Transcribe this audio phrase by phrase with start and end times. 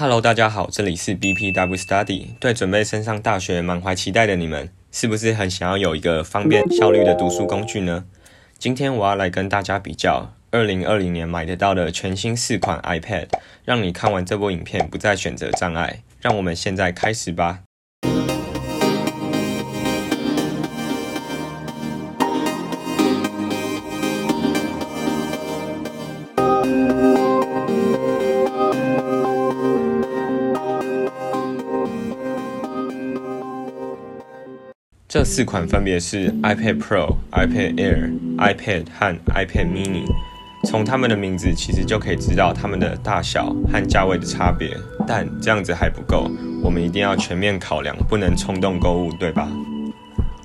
[0.00, 2.28] Hello，大家好，这里是 BPW Study。
[2.40, 8.06] 对准备升上大学满怀期待的你们，是不是很想要有一个方便效率的读书工具呢？
[8.58, 13.26] 今天我要来跟大家比较二零二零年买得到的全新四款 iPad，
[13.66, 16.00] 让你看完这部影片不再选择障碍。
[16.22, 17.60] 让我们现在开始吧。
[35.12, 40.04] 这四款分别是 iPad Pro、iPad Air、iPad 和 iPad Mini。
[40.68, 44.70] 从它们的名字其实就可以知道它们的大小和价位的差别。
[45.08, 46.30] 但这样子还不够，
[46.62, 49.48] 我们一定要全面考量，不能冲动购物，对吧？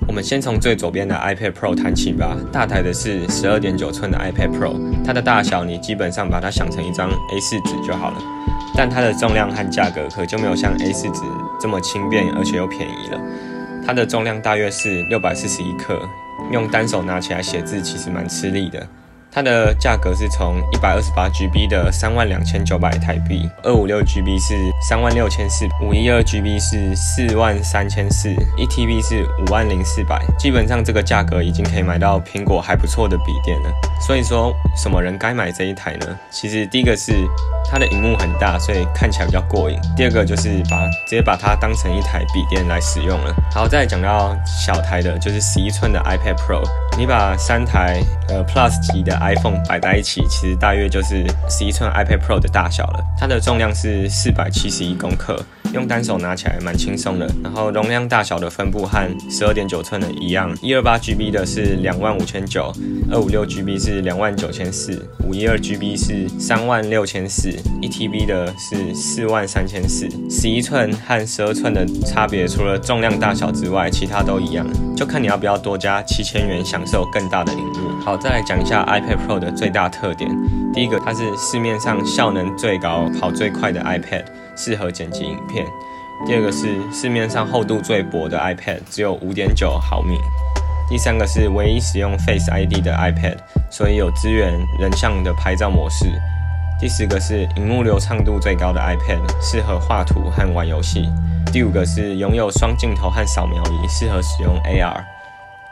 [0.08, 2.36] 我们先从最左边的 iPad Pro 谈起吧。
[2.50, 8.20] 大台的是十二点九寸的 iPad Pro，它的大小你基本上把它想成一张 A4 纸就好了。
[8.76, 11.20] 但它的重量和价格可就没有像 A4 纸
[11.60, 13.20] 这么轻便，而且又便宜了。
[13.86, 15.96] 它的重量大约是六百四十一克，
[16.50, 18.84] 用单手拿起来写字其实蛮吃力的。
[19.36, 24.54] 它的价格是从一百二十八 GB 的三万两千九百台币，二五六 GB 是
[24.88, 30.24] 三万六千四，五一二 GB 是四万三千四，一 TB 是五万零四百。
[30.38, 33.70] 基本上这个价格已经可以买到苹果还不错的笔电了。
[34.00, 36.18] 所以说，什么人该买这一台呢？
[36.30, 37.12] 其实第一个是
[37.70, 39.78] 它的荧幕很大，所以看起来比较过瘾。
[39.94, 43.34] 第二个就是把直接把它当成一台笔电来使用了。
[43.52, 46.62] 好，再讲到小台的，就是十一寸的 iPad Pro，
[46.96, 49.25] 你把三台呃 Plus 级的。
[49.34, 53.04] iPhone 摆在一起，其实大约就是十一寸 iPad Pro 的大小了。
[53.18, 57.28] 它的重量是四百七十一公克，用单手拿起来蛮轻松的。
[57.42, 62.72] 然后容量大小的分布和十二点九寸的一样，一二八 GB 的是两万五千九，
[63.10, 67.50] 二五六 GB 是两万九千四，五一二 GB 是三万六千四，
[67.82, 70.08] 一 TB 的是四万三千四。
[70.30, 74.64] 十一寸和十二寸的差别，除了重量大小之外，其他都一样，
[74.96, 78.00] 就看你要不要多加七千元享受更大的荧幕。
[78.04, 79.16] 好，再来讲一下 iPad。
[79.26, 80.30] Pro 的最大特点，
[80.74, 84.24] 第一个，它是市面上效能最高、跑最快的 iPad，
[84.56, 85.64] 适合剪辑影片。
[86.26, 90.18] 第二个是市面上厚度最薄的 iPad，只有五点九毫米。
[90.88, 93.36] 第三个是唯一使用 Face ID 的 iPad，
[93.70, 96.06] 所以有支援人像的拍照模式。
[96.80, 101.08] 第四个是荧幕流畅度最高的 iPad，适合画图和玩游戏。
[101.52, 105.15] 第五个是拥有双镜头和扫描仪，适合使用 AR。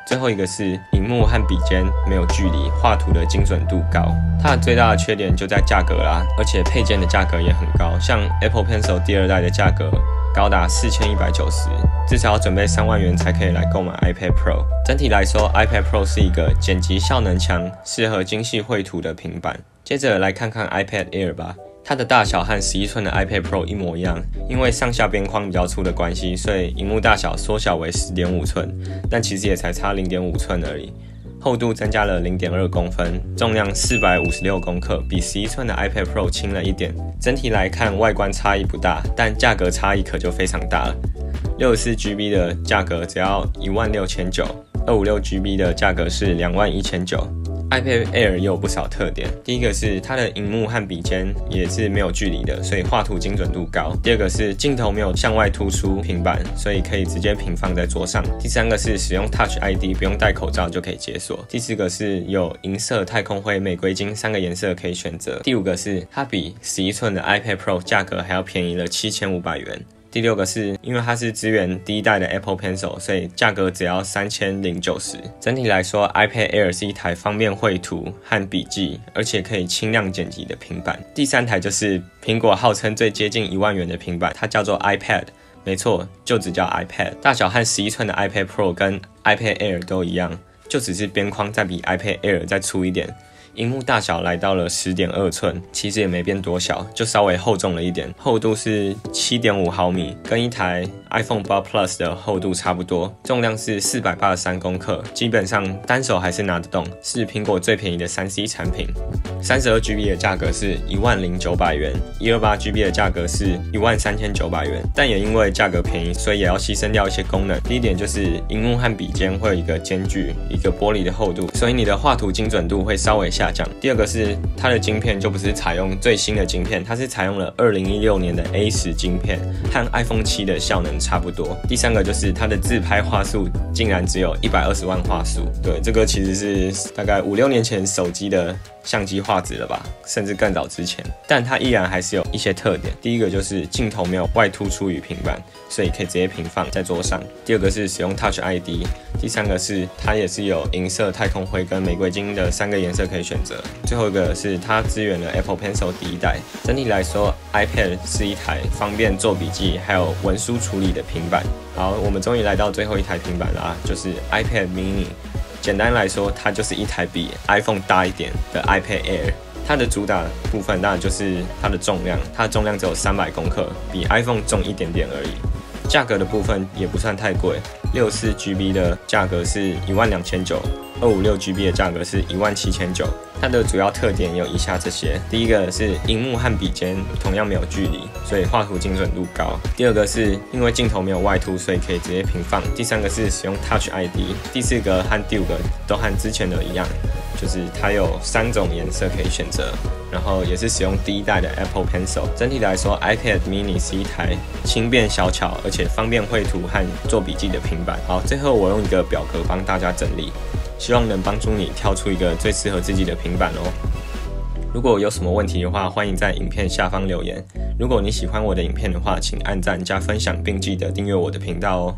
[0.06, 4.15] 最后一个是荧幕和笔尖没有距离，画图的精准度高。
[4.42, 9.91] 它的最大的缺点就在价格啦，而且配件的价格也很高，像 Apple Pencil 第二代的价格
[10.34, 11.70] 高达四千一百九十，
[12.06, 14.64] 至少要准备三万元才可以来购买 iPad Pro。
[14.84, 19.59] 整体来说，iPad Pro 是一个剪辑效能强、适合精细绘图的平板。
[19.82, 21.54] 接着来看看 iPad Air 吧。
[21.84, 24.18] 它的大小和十一寸的 iPad Pro 一模一样，
[24.48, 28.74] 因为上下边框比较粗的关系，所以荧幕大小缩小为十点五寸，
[29.10, 30.90] 但其实也才差零点五寸而已。
[31.38, 36.94] 厚度增加了零点二公分，重量四百五十六公克，比十一寸的 iPad Pro 轻了一点。
[37.20, 40.96] 整体来看，外观差异不大，但价格差异可就非常大了。
[41.58, 44.46] 六十四 GB 的价格只要一万六千九，
[44.86, 47.28] 二五六 GB 的价格是两万一千九。
[47.70, 49.28] iPad Air 也有不少特点。
[49.42, 53.97] 第一个是它的荧幕和笔尖也是没有距离的，所以画图精准度高。
[54.02, 58.22] 第二个是镜头没有向外突出平板，所以可以直接平放在桌上。
[58.38, 61.44] 第三个是使用 Touch ID 不用戴口罩就可以解锁。
[61.48, 65.41] 第四个是有银色、太空灰、玫瑰金三个颜色可以选择。
[65.42, 69.84] 第五个是它比十一寸的 iPad Pro 价格还要便宜了七千五百元。
[70.14, 75.16] 第六个是因为它是支援第一代的 Apple Pencil，所以价格只要三千零九十。
[75.41, 81.02] 整体来说，iPad Air 是一台方便绘图和笔记，而且可以轻量剪辑的平板。
[81.12, 85.25] 第三台就是苹果号称最接近一万元的平板，它叫做 iPad，
[85.64, 87.14] 没错，就只叫 iPad。
[87.20, 90.38] 大小和十一寸的 iPad Pro 跟 iPad Air 都一样，
[90.69, 93.12] 就只是边框再比 iPad Air 再粗一点。
[93.54, 100.84] 荧幕大小来到了十点二寸，其实也没变多小，就稍微厚重了一点，厚度是七点五毫米，跟一台
[101.14, 108.88] iPhone 八 Plus 的厚度差不多，重量是四百八十三公克，基本上单手还是拿得动，是苹果最便宜的三 C 产品。
[109.40, 117.56] 三十二 GB 的价格是一万零九百元，一二八 GB 的价格是一万三千九百元，但也因为价格便宜，所以也要牺牲掉一些功能。
[117.61, 123.52] 第一点就是荧幕和笔尖会有一个间距，一个玻璃的厚度，所以你的画图精准度会稍微下。
[123.55, 123.64] 降。
[123.81, 129.38] 第二个是它的晶片就不是采用最新的晶片，它是采用了二零一六年的 A 十晶片
[129.72, 131.54] 和 iPhone 七的效能差不多。
[131.68, 136.34] 第三个就是它的自拍话术竟然只有一百二十万话术，对，这个其实
[136.72, 141.04] 是大概五六年前手机的相机画质了吧，甚至更早之前。
[141.26, 142.94] 但它依然还是有一些特点。
[143.00, 147.22] 第一个就是镜头没有外突出于平板，所以可以直接平放在桌上。
[147.44, 148.86] 第二个是使用 Touch ID。
[149.20, 153.56] 第三个是它也是有银色、太空灰跟玫瑰金的三个颜色可以选择。
[153.86, 156.38] 最后一个是它支援了 Apple Pencil 第一代。
[156.62, 161.42] 整体来说，iPad 是一台方便做笔记还有文书处理的平板。
[161.75, 165.06] 好，我们终于来到最后一台平板啦，就是 iPad Mini。
[165.64, 169.32] 简单来说，它就是一台比 iPhone 大一点的 iPad Air。
[169.66, 170.22] 它的主打
[170.52, 175.31] 部分当然就是它的重量，它的重量只有三百公克，比 iPhone 重一点点而已。
[175.88, 177.60] 价格的部分也不算太贵，
[177.92, 180.60] 六四 GB 的价格是一万两千九，
[181.00, 183.06] 二五六 GB 的价格是一万七千九。
[183.40, 196.87] 它的主要特点有以下这些：第一个是荧幕和笔尖同样没有距离，所以画图精准度高；第二个是因为镜头没有外凸，所以可以直接平放；第三个是使用 Touch ID；第四个和第五个都和之前的一样，
[197.40, 199.72] 就是它有三种颜色可以选择，
[200.10, 202.25] 然后也是使用第一代的 Apple Pencil。
[202.36, 207.98] 整体来说，iPad Mini 是一台轻便小巧而且方便绘图和做笔记的平板。
[208.06, 210.32] 好，最后我用一个表格帮大家整理。
[210.76, 213.72] 希望能帮助你挑出一个最适合自己的平板哦。
[214.75, 217.42] 如果有什么问题的话，欢迎在影片下方留言。
[217.78, 221.96] 如果你喜欢我的影片的话，请按赞加分享，并记得订阅我的频道哦。